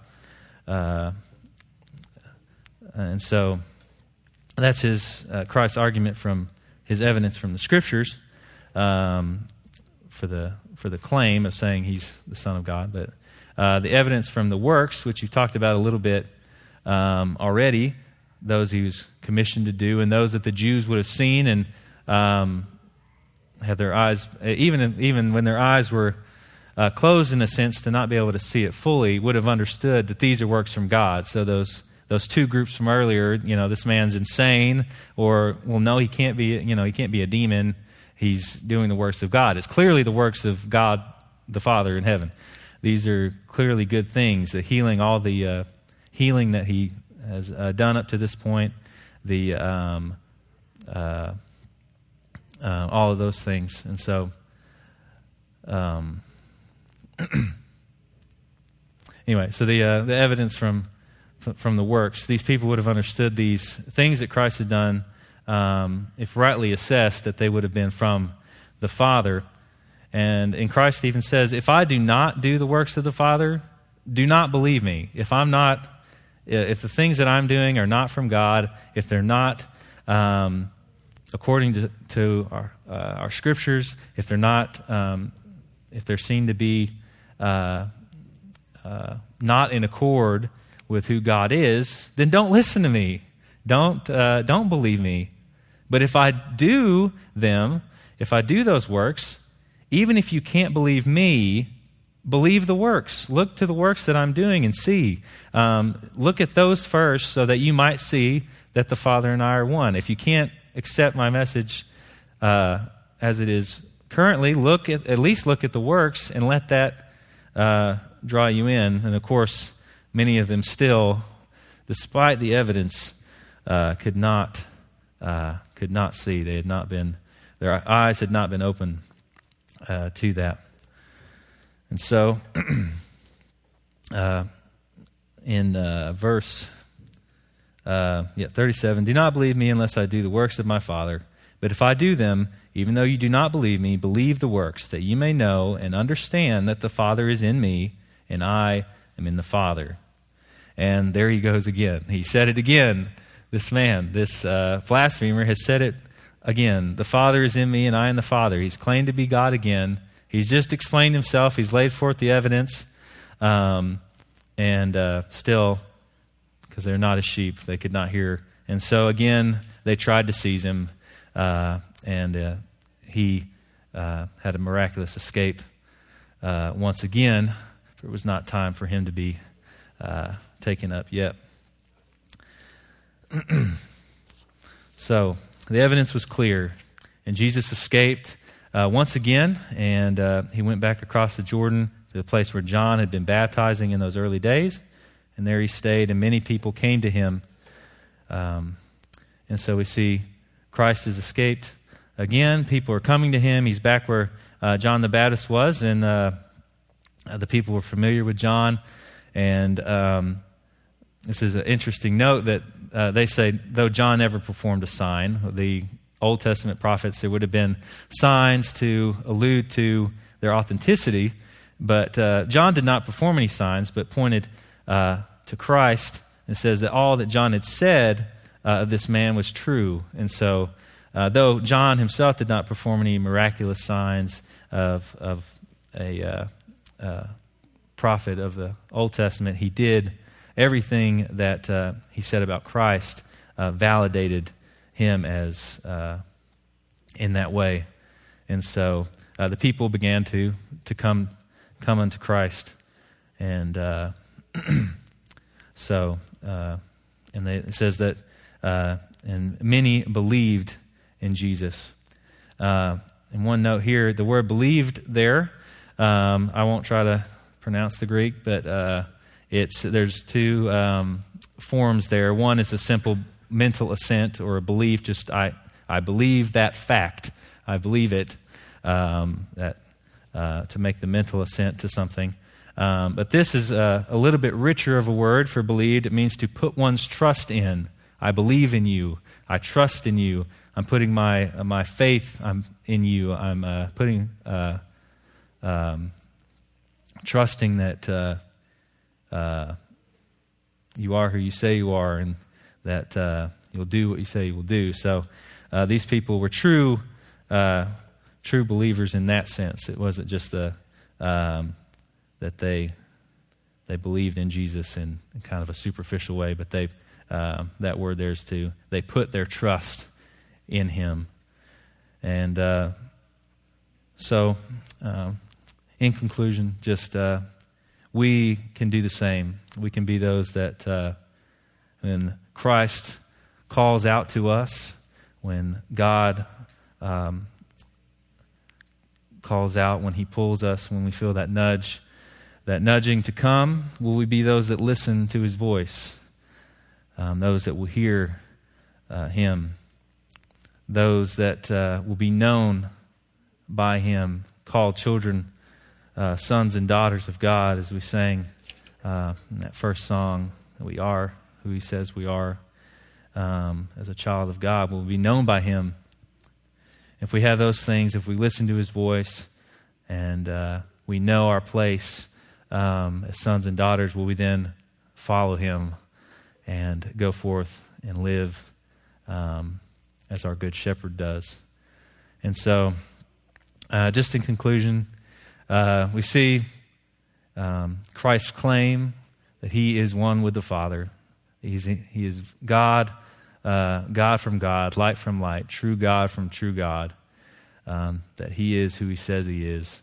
Uh, 0.68 1.12
and 2.94 3.22
so 3.22 3.60
that's 4.56 4.82
his 4.82 5.26
uh, 5.32 5.46
Christ's 5.46 5.78
argument 5.78 6.18
from 6.18 6.50
his 6.84 7.02
evidence 7.02 7.38
from 7.38 7.54
the 7.54 7.60
Scriptures 7.60 8.18
um, 8.76 9.48
for 10.10 10.28
the 10.28 10.54
for 10.76 10.90
the 10.90 10.98
claim 10.98 11.46
of 11.46 11.54
saying 11.54 11.84
he's 11.84 12.18
the 12.28 12.36
Son 12.36 12.56
of 12.56 12.64
God. 12.64 12.94
But 12.94 13.10
uh, 13.58 13.80
the 13.80 13.92
evidence 13.92 14.30
from 14.30 14.50
the 14.50 14.58
works, 14.58 15.04
which 15.04 15.22
you've 15.22 15.32
talked 15.32 15.56
about 15.56 15.76
a 15.76 15.80
little 15.80 16.00
bit 16.00 16.26
um, 16.86 17.38
already, 17.40 17.94
those 18.42 18.72
he 18.72 18.82
was 18.82 19.06
commissioned 19.22 19.66
to 19.66 19.74
do, 19.74 20.00
and 20.00 20.12
those 20.12 20.32
that 20.32 20.44
the 20.44 20.52
Jews 20.52 20.88
would 20.88 20.98
have 20.98 21.08
seen 21.08 21.48
and 21.48 21.66
um, 22.08 22.68
had 23.62 23.78
their 23.78 23.94
eyes, 23.94 24.28
even 24.44 24.96
even 25.00 25.34
when 25.34 25.44
their 25.44 25.60
eyes 25.60 25.92
were 25.92 26.16
uh, 26.80 26.89
closed 26.89 27.34
in 27.34 27.42
a 27.42 27.48
sense 27.48 27.82
to 27.82 27.92
not 27.92 28.08
be 28.08 28.15
able 28.15 28.32
to 28.32 28.39
see 28.39 28.63
it 28.63 28.74
fully, 28.74 29.20
would 29.20 29.36
have 29.36 29.50
understood 29.50 30.08
that 30.08 30.20
these 30.20 30.42
are 30.42 30.48
works 30.48 30.72
from 30.72 30.88
God. 30.88 31.28
So 31.28 31.44
those 31.44 31.84
those 32.08 32.26
two 32.26 32.48
groups 32.48 32.74
from 32.74 32.88
earlier, 32.88 33.34
you 33.34 33.56
know, 33.58 33.68
this 33.68 33.86
man's 33.86 34.15
insane, 34.15 34.86
or 35.18 35.58
well, 35.65 35.82
no, 35.82 35.98
he 35.98 36.08
can't 36.08 36.38
be, 36.38 36.58
you 36.58 36.76
know, 36.76 36.86
he 36.86 36.94
can't 36.94 37.12
be 37.12 37.22
a 37.22 37.28
demon. 37.28 37.76
He's 38.15 38.54
doing 38.54 38.88
the 38.88 38.96
works 38.96 39.22
of 39.24 39.30
God. 39.30 39.58
It's 39.58 39.68
clearly 39.68 40.04
the 40.04 40.12
works 40.12 40.46
of 40.46 40.70
God, 40.70 41.04
the 41.50 41.60
Father 41.60 41.98
in 41.98 42.06
heaven. 42.06 42.32
These 42.82 43.08
are 43.10 43.36
clearly 43.48 43.84
good 43.84 44.12
things. 44.12 44.54
The 44.54 44.62
healing, 44.62 45.02
all 45.02 45.20
the 45.20 45.48
uh, 45.48 45.63
healing 46.12 46.52
that 46.52 46.65
he 46.65 46.94
has 47.28 47.52
uh, 47.52 47.74
done 47.74 47.98
up 47.98 48.08
to 48.08 48.18
this 48.18 48.36
point, 48.36 48.74
the 49.26 49.56
um, 49.56 50.15
uh, 50.88 51.34
uh 52.63 52.88
all 52.89 53.12
of 53.12 53.18
those 53.18 53.38
things, 53.42 53.84
and 53.84 54.00
so. 54.00 54.32
Um, 55.68 56.22
anyway, 59.28 59.52
so 59.52 59.66
the, 59.66 59.84
uh, 59.84 60.02
the 60.04 60.16
evidence 60.16 60.56
from, 60.56 60.88
from 61.56 61.76
the 61.76 61.84
works, 61.84 62.26
these 62.26 62.42
people 62.42 62.70
would 62.70 62.80
have 62.80 62.88
understood 62.88 63.36
these 63.36 63.74
things 63.74 64.20
that 64.20 64.30
Christ 64.30 64.60
had 64.60 64.70
done, 64.70 65.04
um, 65.48 66.08
if 66.18 66.38
rightly 66.38 66.72
assessed, 66.72 67.26
that 67.26 67.38
they 67.38 67.50
would 67.50 67.64
have 67.64 67.74
been 67.74 67.92
from 67.92 68.32
the 68.80 68.88
Father. 68.88 69.44
And 70.14 70.56
in 70.56 70.70
Christ 70.70 71.06
even 71.06 71.22
says, 71.22 71.54
if 71.54 71.70
I 71.70 71.86
do 71.86 72.00
not 72.00 72.42
do 72.42 72.58
the 72.58 72.66
works 72.66 72.98
of 72.98 73.04
the 73.04 73.12
Father, 73.12 73.62
do 74.12 74.26
not 74.26 74.52
believe 74.52 74.84
me. 74.84 75.10
If 75.14 75.34
I'm 75.34 75.52
not, 75.52 75.88
if 76.46 76.82
the 76.82 76.90
things 76.90 77.18
that 77.18 77.28
I'm 77.28 77.48
doing 77.48 77.78
are 77.78 77.88
not 77.88 78.10
from 78.10 78.28
God, 78.28 78.72
if 78.96 79.08
they're 79.08 79.22
not 79.22 79.66
um, 80.08 80.72
according 81.34 81.74
to, 81.74 81.92
to 82.10 82.48
our, 82.52 82.74
uh, 82.90 82.94
our 82.94 83.32
scriptures, 83.32 83.96
if 84.16 84.28
they're 84.28 84.38
not, 84.38 84.90
um, 84.90 85.32
if 85.92 86.06
they're 86.06 86.18
seen 86.18 86.48
to 86.48 86.54
be 86.54 86.92
uh, 87.39 87.88
uh, 88.84 89.17
not 89.41 89.71
in 89.71 89.84
accord 89.84 90.49
with 90.88 91.06
who 91.06 91.21
God 91.21 91.52
is, 91.52 92.10
then 92.15 92.30
don't 92.30 92.52
listen 92.52 92.84
to 92.84 92.89
me. 92.89 93.21
Don't, 93.65 94.08
uh, 94.10 94.41
don't 94.41 94.69
believe 94.69 94.99
me. 94.99 95.30
But 95.89 96.02
if 96.02 96.15
I 96.15 96.32
do 96.32 97.12
them, 97.36 97.82
if 98.17 98.34
I 98.34 98.41
do 98.41 98.63
those 98.63 98.89
works, 98.89 99.39
even 99.91 100.17
if 100.17 100.34
you 100.34 100.41
can't 100.41 100.73
believe 100.73 101.08
me, 101.08 101.67
believe 102.28 102.67
the 102.67 102.75
works. 102.75 103.30
Look 103.30 103.58
to 103.58 103.65
the 103.65 103.73
works 103.73 104.06
that 104.06 104.15
I'm 104.15 104.34
doing 104.34 104.65
and 104.65 104.75
see. 104.75 105.23
Um, 105.54 106.10
look 106.15 106.41
at 106.41 106.54
those 106.54 106.86
first 106.86 107.32
so 107.34 107.45
that 107.45 107.58
you 107.58 107.73
might 107.73 107.99
see 107.99 108.47
that 108.73 108.89
the 108.89 108.95
Father 108.95 109.32
and 109.32 109.41
I 109.41 109.56
are 109.56 109.65
one. 109.65 109.95
If 109.95 110.10
you 110.10 110.15
can't 110.15 110.52
accept 110.75 111.15
my 111.15 111.30
message 111.30 111.86
uh, 112.41 112.80
as 113.21 113.39
it 113.39 113.49
is 113.49 113.82
currently, 114.10 114.54
look 114.54 114.89
at, 114.89 115.08
at 115.08 115.17
least 115.19 115.47
look 115.47 115.63
at 115.63 115.73
the 115.73 115.80
works 115.80 116.30
and 116.30 116.47
let 116.47 116.69
that 116.69 117.09
uh, 117.56 117.98
draw 118.26 118.48
you 118.48 118.68
in. 118.68 119.02
And 119.06 119.16
of 119.16 119.24
course, 119.24 119.72
many 120.14 120.40
of 120.40 120.48
them 120.48 120.64
still, 120.64 121.22
despite 121.88 122.40
the 122.40 122.56
evidence, 122.56 123.14
uh, 123.68 123.94
could 123.96 124.16
not 124.16 124.62
uh, 125.22 125.58
could 125.76 125.92
not 125.92 126.16
see. 126.16 126.44
They 126.44 126.56
had 126.56 126.66
not 126.66 126.90
been, 126.90 127.18
their 127.60 127.88
eyes 127.88 128.20
had 128.20 128.32
not 128.32 128.50
been 128.50 128.62
open 128.62 129.00
uh, 129.88 130.10
to 130.16 130.34
that. 130.34 130.60
And 131.90 132.00
so, 132.00 132.40
uh, 134.12 134.46
in 135.46 135.76
uh, 135.76 136.14
verse 136.14 136.66
yeah, 137.86 138.48
37, 138.50 139.04
do 139.04 139.14
not 139.14 139.34
believe 139.34 139.58
me 139.58 139.70
unless 139.70 139.98
I 139.98 140.06
do 140.06 140.22
the 140.22 140.30
works 140.30 140.60
of 140.60 140.66
my 140.66 140.80
Father. 140.80 141.22
But 141.60 141.72
if 141.72 141.82
I 141.82 141.96
do 141.96 142.16
them, 142.16 142.50
even 142.80 142.94
though 142.94 143.04
you 143.04 143.18
do 143.18 143.28
not 143.28 143.52
believe 143.52 143.82
me, 143.82 143.98
believe 143.98 144.39
the 144.39 144.48
works, 144.48 144.88
that 144.88 145.02
you 145.02 145.18
may 145.18 145.34
know 145.34 145.76
and 145.76 145.94
understand 145.94 146.70
that 146.70 146.80
the 146.80 146.88
Father 146.88 147.30
is 147.30 147.44
in 147.44 147.60
me, 147.60 147.94
and 148.30 148.42
I 148.42 148.86
am 149.18 149.28
in 149.28 149.36
the 149.36 149.44
Father. 149.44 149.98
And 150.78 151.13
there 151.13 151.30
he 151.30 151.42
goes 151.42 151.68
again. 151.68 152.06
He 152.10 152.24
said 152.24 152.48
it 152.48 152.58
again. 152.58 153.10
This 153.52 153.70
man, 153.72 154.13
this 154.13 154.46
uh, 154.46 154.82
blasphemer, 154.88 155.44
has 155.44 155.65
said 155.65 155.82
it 155.82 155.96
again. 156.42 156.96
The 156.96 157.04
Father 157.04 157.44
is 157.44 157.58
in 157.58 157.70
me, 157.70 157.86
and 157.86 157.96
I 157.96 158.08
am 158.08 158.15
the 158.15 158.22
Father. 158.22 158.62
He's 158.62 158.78
claimed 158.78 159.08
to 159.08 159.13
be 159.13 159.28
God 159.28 159.54
again. 159.54 160.00
He's 160.30 160.48
just 160.48 160.72
explained 160.72 161.15
himself. 161.15 161.58
He's 161.58 161.74
laid 161.74 161.92
forth 161.92 162.18
the 162.18 162.32
evidence. 162.32 162.86
Um, 163.42 164.00
and 164.58 164.96
uh, 164.96 165.24
still, 165.30 165.80
because 166.62 166.86
they're 166.86 166.98
not 166.98 167.18
a 167.18 167.22
sheep, 167.22 167.60
they 167.62 167.76
could 167.76 167.92
not 167.92 168.08
hear. 168.08 168.46
And 168.70 168.82
so 168.82 169.10
again, 169.10 169.60
they 169.84 169.98
tried 169.98 170.28
to 170.28 170.34
seize 170.34 170.63
him, 170.63 170.89
uh, 171.36 171.80
and 172.06 172.38
uh, 172.38 172.56
he 173.10 173.45
uh, 173.93 174.28
had 174.41 174.56
a 174.56 174.60
miraculous 174.60 175.17
escape 175.17 175.62
uh, 176.43 176.74
once 176.76 177.04
again. 177.04 177.54
It 178.04 178.10
was 178.10 178.26
not 178.26 178.48
time 178.48 178.74
for 178.74 178.86
him 178.86 179.06
to 179.06 179.12
be 179.12 179.38
uh, 180.00 180.34
taken 180.62 180.91
up 180.91 181.08
yet. 181.12 181.36
so 184.95 185.38
the 185.69 185.80
evidence 185.80 186.13
was 186.13 186.26
clear, 186.26 186.74
and 187.26 187.36
Jesus 187.36 187.72
escaped 187.72 188.38
uh, 188.74 188.89
once 188.91 189.15
again, 189.15 189.60
and 189.76 190.19
uh, 190.19 190.43
he 190.54 190.62
went 190.62 190.80
back 190.80 191.02
across 191.02 191.36
the 191.36 191.43
Jordan 191.43 191.91
to 192.12 192.17
the 192.17 192.24
place 192.24 192.54
where 192.54 192.62
John 192.62 193.00
had 193.00 193.12
been 193.12 193.26
baptizing 193.26 193.91
in 193.91 194.00
those 194.00 194.17
early 194.17 194.39
days, 194.39 194.80
and 195.38 195.45
there 195.45 195.62
he 195.62 195.67
stayed, 195.67 196.12
and 196.12 196.19
many 196.19 196.39
people 196.39 196.72
came 196.72 197.02
to 197.02 197.10
him. 197.10 197.41
Um, 198.30 198.78
and 199.48 199.60
so 199.60 199.76
we 199.76 199.84
see 199.84 200.22
Christ 200.72 201.06
has 201.06 201.17
escaped 201.17 201.72
again. 202.20 202.66
People 202.66 202.94
are 202.94 203.00
coming 203.00 203.32
to 203.32 203.40
him. 203.40 203.66
He's 203.66 203.80
back 203.80 204.08
where 204.08 204.32
uh, 204.62 204.78
John 204.78 205.02
the 205.02 205.10
Baptist 205.10 205.50
was, 205.50 205.82
and 205.82 206.04
uh, 206.04 206.32
the 207.38 207.48
people 207.48 207.74
were 207.74 207.82
familiar 207.82 208.24
with 208.24 208.36
John. 208.36 208.80
And 209.34 209.80
um, 209.80 210.44
this 211.24 211.42
is 211.42 211.56
an 211.56 211.64
interesting 211.64 212.18
note 212.18 212.46
that 212.46 212.62
uh, 212.94 213.12
they 213.12 213.26
say, 213.26 213.52
though 213.52 213.90
John 213.90 214.20
never 214.20 214.40
performed 214.40 214.84
a 214.84 214.88
sign, 214.88 215.40
the 215.54 215.86
Old 216.22 216.42
Testament 216.42 216.82
prophets, 216.82 217.22
there 217.22 217.30
would 217.30 217.42
have 217.42 217.52
been 217.52 217.78
signs 218.10 218.74
to 218.74 219.16
allude 219.26 219.70
to 219.72 220.12
their 220.42 220.54
authenticity. 220.54 221.32
But 221.80 222.18
uh, 222.18 222.44
John 222.46 222.74
did 222.74 222.84
not 222.84 223.06
perform 223.06 223.38
any 223.38 223.48
signs, 223.48 223.92
but 223.92 224.10
pointed 224.10 224.46
uh, 224.88 225.22
to 225.46 225.56
Christ 225.56 226.22
and 226.48 226.58
says 226.58 226.82
that 226.82 226.92
all 226.92 227.18
that 227.18 227.28
John 227.28 227.54
had 227.54 227.64
said 227.64 228.28
uh, 228.66 228.82
of 228.82 228.90
this 228.90 229.08
man 229.08 229.36
was 229.36 229.50
true. 229.54 230.04
And 230.18 230.30
so, 230.30 230.72
uh, 231.13 231.30
though 231.30 231.60
John 231.60 231.98
himself 231.98 232.38
did 232.38 232.50
not 232.50 232.67
perform 232.67 233.02
any 233.02 233.17
miraculous 233.17 233.84
signs 233.84 234.41
of, 234.72 235.15
of 235.19 235.43
a 235.98 236.24
uh, 236.24 236.45
uh, 237.00 237.28
prophet 237.95 238.39
of 238.39 238.56
the 238.56 238.76
Old 238.91 239.13
Testament, 239.13 239.58
he 239.58 239.69
did 239.69 240.12
everything 240.56 241.28
that 241.32 241.69
uh, 241.69 241.93
he 242.12 242.22
said 242.22 242.43
about 242.43 242.63
Christ 242.63 243.24
uh, 243.58 243.72
validated 243.72 244.52
him 244.93 245.26
as 245.26 245.80
uh, 245.84 246.19
in 247.15 247.34
that 247.34 247.52
way. 247.52 247.86
And 248.48 248.63
so 248.63 249.08
the 249.38 249.58
people 249.58 249.89
began 249.89 250.26
to, 250.26 250.54
to 250.86 250.95
come, 250.95 251.30
come 251.80 252.00
unto 252.00 252.17
Christ. 252.17 252.72
And 253.39 253.76
so, 255.76 256.19
and 256.41 256.80
they, 257.34 257.56
it 257.58 257.74
says 257.74 257.98
that, 257.98 258.17
and 258.62 259.62
many 259.62 260.02
believed 260.02 260.76
in 261.22 261.36
Jesus. 261.36 261.94
and 262.60 263.02
one 263.32 263.62
note 263.62 263.84
here 263.84 264.14
the 264.14 264.24
word 264.24 264.48
believed 264.48 265.02
there, 265.08 265.52
um, 265.98 266.52
I 266.54 266.64
won't 266.64 266.86
try 266.86 267.04
to 267.04 267.26
pronounce 267.62 267.98
the 267.98 268.06
Greek, 268.06 268.44
but 268.44 268.66
it's, 269.50 269.82
there's 269.82 270.24
two 270.24 270.70
um, 270.72 271.24
forms 271.60 272.08
there. 272.08 272.34
One 272.34 272.60
is 272.60 272.72
a 272.74 272.78
simple 272.78 273.18
mental 273.50 273.92
assent 273.92 274.40
or 274.40 274.58
a 274.58 274.62
belief, 274.62 275.04
just 275.04 275.32
I, 275.32 275.54
I 275.88 276.00
believe 276.00 276.54
that 276.54 276.76
fact. 276.76 277.32
I 277.68 277.78
believe 277.78 278.14
it, 278.14 278.36
um, 278.84 279.48
that, 279.56 279.78
uh, 280.34 280.64
to 280.66 280.80
make 280.80 281.00
the 281.00 281.08
mental 281.08 281.42
assent 281.42 281.80
to 281.80 281.90
something. 281.90 282.36
Um, 282.78 283.14
but 283.14 283.30
this 283.30 283.56
is 283.56 283.72
a, 283.72 284.06
a, 284.10 284.18
little 284.18 284.40
bit 284.40 284.54
richer 284.54 284.98
of 284.98 285.08
a 285.08 285.12
word 285.12 285.50
for 285.50 285.62
believed. 285.62 286.06
It 286.06 286.14
means 286.14 286.38
to 286.38 286.48
put 286.48 286.78
one's 286.78 287.06
trust 287.06 287.52
in. 287.52 287.90
I 288.22 288.32
believe 288.32 288.74
in 288.74 288.86
you. 288.86 289.20
I 289.48 289.58
trust 289.58 290.08
in 290.08 290.18
you. 290.18 290.46
I'm 290.80 290.86
putting 290.86 291.12
my, 291.13 291.52
uh, 291.52 291.65
my 291.65 291.84
faith 291.84 292.38
I'm 292.42 292.63
in 292.86 293.04
you. 293.04 293.34
I'm 293.34 293.65
uh, 293.65 293.88
putting, 293.96 294.30
uh, 294.46 294.78
um, 295.62 296.13
trusting 297.26 297.80
that 297.80 298.08
uh, 298.08 298.36
uh, 299.30 299.76
you 300.96 301.15
are 301.15 301.30
who 301.30 301.38
you 301.38 301.52
say 301.52 301.76
you 301.76 301.92
are 301.92 302.20
and 302.20 302.38
that 302.86 303.52
you'll 303.74 303.84
do 303.84 304.10
what 304.10 304.20
you 304.20 304.26
say 304.26 304.46
you 304.46 304.56
will 304.56 304.63
do. 304.63 304.94
So 304.94 305.26
these 305.86 306.06
people 306.06 306.39
were 306.39 306.48
true, 306.48 307.02
true 307.50 308.63
believers 308.63 309.15
in 309.15 309.26
that 309.26 309.50
sense. 309.50 309.89
It 309.89 309.98
wasn't 309.98 310.30
just 310.30 310.52
the, 310.52 310.76
um, 311.20 311.76
that 312.39 312.58
they 312.58 312.88
they 313.88 313.98
believed 313.98 314.38
in 314.38 314.50
Jesus 314.50 314.96
in, 314.96 315.20
in, 315.36 315.42
kind 315.42 315.62
of 315.62 315.70
a 315.70 315.74
superficial 315.74 316.38
way, 316.38 316.54
but 316.54 316.70
they 316.70 316.88
um, 317.30 317.72
that 317.82 318.00
word 318.00 318.18
there's 318.18 318.46
to 318.46 318.72
they 318.92 319.02
put 319.02 319.34
their 319.34 319.46
trust 319.46 320.06
in 320.70 320.88
Him, 320.88 321.28
and 322.24 322.58
uh, 322.58 322.92
so 324.16 324.56
um, 325.02 325.40
in 326.00 326.14
conclusion, 326.14 326.76
just 326.82 327.16
uh, 327.16 327.40
we 328.14 328.58
can 328.76 328.90
do 328.90 329.02
the 329.02 329.10
same. 329.10 329.60
We 329.78 329.90
can 329.90 330.06
be 330.06 330.18
those 330.18 330.54
that, 330.54 330.88
uh, 330.88 331.14
when 332.02 332.36
Christ 332.54 333.16
calls 333.68 334.06
out 334.06 334.30
to 334.30 334.50
us, 334.50 334.94
when 335.42 335.82
God 335.94 336.46
um, 337.02 337.48
calls 339.42 339.78
out, 339.78 340.02
when 340.02 340.14
He 340.14 340.26
pulls 340.26 340.64
us, 340.64 340.90
when 340.90 341.06
we 341.06 341.12
feel 341.12 341.34
that 341.34 341.50
nudge, 341.50 342.02
that 342.66 342.82
nudging 342.82 343.24
to 343.24 343.32
come, 343.32 343.86
will 344.00 344.16
we 344.16 344.26
be 344.26 344.42
those 344.42 344.68
that 344.70 344.82
listen 344.82 345.28
to 345.30 345.42
His 345.42 345.56
voice? 345.56 346.16
Um, 347.18 347.40
those 347.40 347.66
that 347.66 347.76
will 347.76 347.86
hear 347.86 348.40
uh, 349.10 349.28
Him? 349.28 349.76
Those 350.89 351.36
that 351.36 351.69
uh, 351.69 352.02
will 352.06 352.15
be 352.15 352.32
known 352.32 352.89
by 353.69 353.99
Him, 353.99 354.45
called 354.65 354.97
children 354.97 355.52
uh, 356.17 356.36
sons 356.36 356.75
and 356.75 356.88
daughters 356.88 357.28
of 357.28 357.38
God, 357.38 357.78
as 357.78 357.91
we 357.91 357.99
sang 357.99 358.45
uh, 359.04 359.36
in 359.52 359.60
that 359.60 359.75
first 359.75 360.06
song, 360.06 360.52
we 360.80 360.97
are 360.97 361.34
who 361.63 361.69
He 361.69 361.80
says 361.80 362.15
we 362.15 362.25
are 362.25 362.58
um, 363.36 363.89
as 363.99 364.10
a 364.10 364.15
child 364.15 364.49
of 364.49 364.60
God. 364.60 364.91
We'll 364.91 365.04
be 365.04 365.17
known 365.17 365.45
by 365.45 365.62
Him. 365.62 365.93
If 367.21 367.34
we 367.34 367.41
have 367.41 367.60
those 367.60 367.84
things, 367.84 368.15
if 368.15 368.28
we 368.28 368.36
listen 368.36 368.67
to 368.67 368.75
His 368.75 368.89
voice, 368.89 369.47
and 370.10 370.49
uh, 370.49 370.80
we 371.06 371.19
know 371.19 371.49
our 371.49 371.62
place 371.62 372.28
um, 372.71 373.25
as 373.30 373.39
sons 373.39 373.67
and 373.67 373.78
daughters, 373.78 374.15
will 374.15 374.25
we 374.25 374.34
then 374.34 374.73
follow 375.13 375.56
Him 375.56 375.93
and 376.65 377.13
go 377.15 377.32
forth 377.32 377.80
and 378.02 378.17
live 378.17 378.71
um, 379.28 379.80
as 380.30 380.46
our 380.46 380.56
Good 380.56 380.76
Shepherd 380.76 381.18
does? 381.18 381.56
And 382.44 382.56
so, 382.56 382.94
uh, 383.89 384.12
just 384.12 384.36
in 384.36 384.42
conclusion, 384.42 385.08
uh, 385.70 386.10
we 386.13 386.22
see 386.22 386.63
um, 387.56 388.00
Christ's 388.13 388.52
claim 388.52 389.13
that 389.62 389.72
he 389.72 389.98
is 389.98 390.15
one 390.15 390.42
with 390.42 390.54
the 390.54 390.62
Father. 390.62 391.10
He's, 391.62 391.86
he 391.86 392.26
is 392.26 392.42
God, 392.63 393.12
uh, 393.65 394.02
God 394.12 394.39
from 394.39 394.60
God, 394.60 394.96
light 394.96 395.18
from 395.18 395.42
light, 395.42 395.68
true 395.68 395.96
God 395.96 396.32
from 396.32 396.50
true 396.50 396.74
God. 396.74 397.13
Um, 397.86 398.24
that 398.38 398.52
he 398.52 398.78
is 398.78 398.96
who 398.96 399.08
he 399.08 399.15
says 399.15 399.48
he 399.48 399.68
is, 399.68 400.02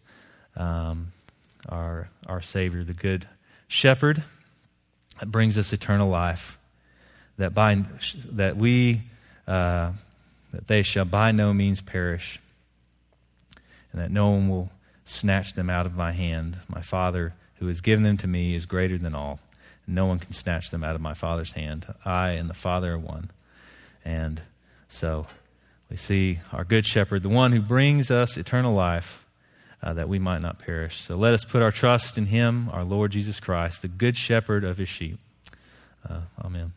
um, 0.57 1.13
our, 1.69 2.09
our 2.27 2.43
Savior, 2.43 2.83
the 2.83 2.93
Good 2.93 3.29
Shepherd 3.69 4.23
that 5.21 5.31
brings 5.31 5.57
us 5.59 5.73
eternal 5.73 6.09
life. 6.09 6.59
That, 7.39 7.55
by, 7.55 7.83
that 8.33 8.57
we, 8.57 9.03
uh, 9.47 9.93
that 10.57 10.67
they 10.67 10.83
shall 10.83 11.05
by 11.05 11.33
no 11.33 11.53
means 11.53 11.83
perish, 11.83 12.41
and 13.93 14.01
that 14.01 14.11
no 14.11 14.31
one 14.31 14.49
will 14.49 14.71
snatch 15.05 15.53
them 15.53 15.69
out 15.69 15.85
of 15.85 15.95
my 15.95 16.13
hand. 16.13 16.59
My 16.67 16.81
Father, 16.81 17.35
who 17.57 17.67
has 17.67 17.83
given 17.83 18.03
them 18.03 18.17
to 18.19 18.27
me, 18.27 18.55
is 18.55 18.65
greater 18.65 18.97
than 18.97 19.15
all. 19.15 19.39
No 19.87 20.07
one 20.07 20.19
can 20.19 20.33
snatch 20.33 20.71
them 20.71 20.83
out 20.83 20.95
of 20.95 21.03
my 21.03 21.13
Father's 21.13 21.53
hand. 21.53 21.87
I 22.07 22.31
and 22.31 22.49
the 22.49 22.55
Father 22.55 22.95
are 22.95 22.99
one. 22.99 23.31
And 24.03 24.41
So 24.89 25.27
we 25.91 25.99
see 25.99 26.39
our 26.53 26.65
good 26.65 26.87
shepherd, 26.87 27.23
the 27.23 27.29
one 27.29 27.53
who 27.53 27.61
brings 27.61 28.11
us 28.11 28.39
eternal 28.39 28.75
life. 28.75 29.23
Uh, 29.83 29.93
that 29.93 30.09
we 30.09 30.19
might 30.19 30.41
not 30.41 30.59
perish. 30.59 31.03
So 31.03 31.17
let 31.17 31.35
us 31.35 31.45
put 31.45 31.61
our 31.63 31.71
trust 31.71 32.17
in 32.17 32.25
him, 32.25 32.71
our 32.73 32.83
Lord 32.83 33.13
Jesus 33.13 33.39
Christ, 33.39 33.83
the 33.83 33.89
good 33.89 34.17
shepherd 34.17 34.65
of 34.65 34.79
his 34.79 34.89
sheep. 34.89 35.19
Uh, 36.09 36.23
amen. 36.43 36.73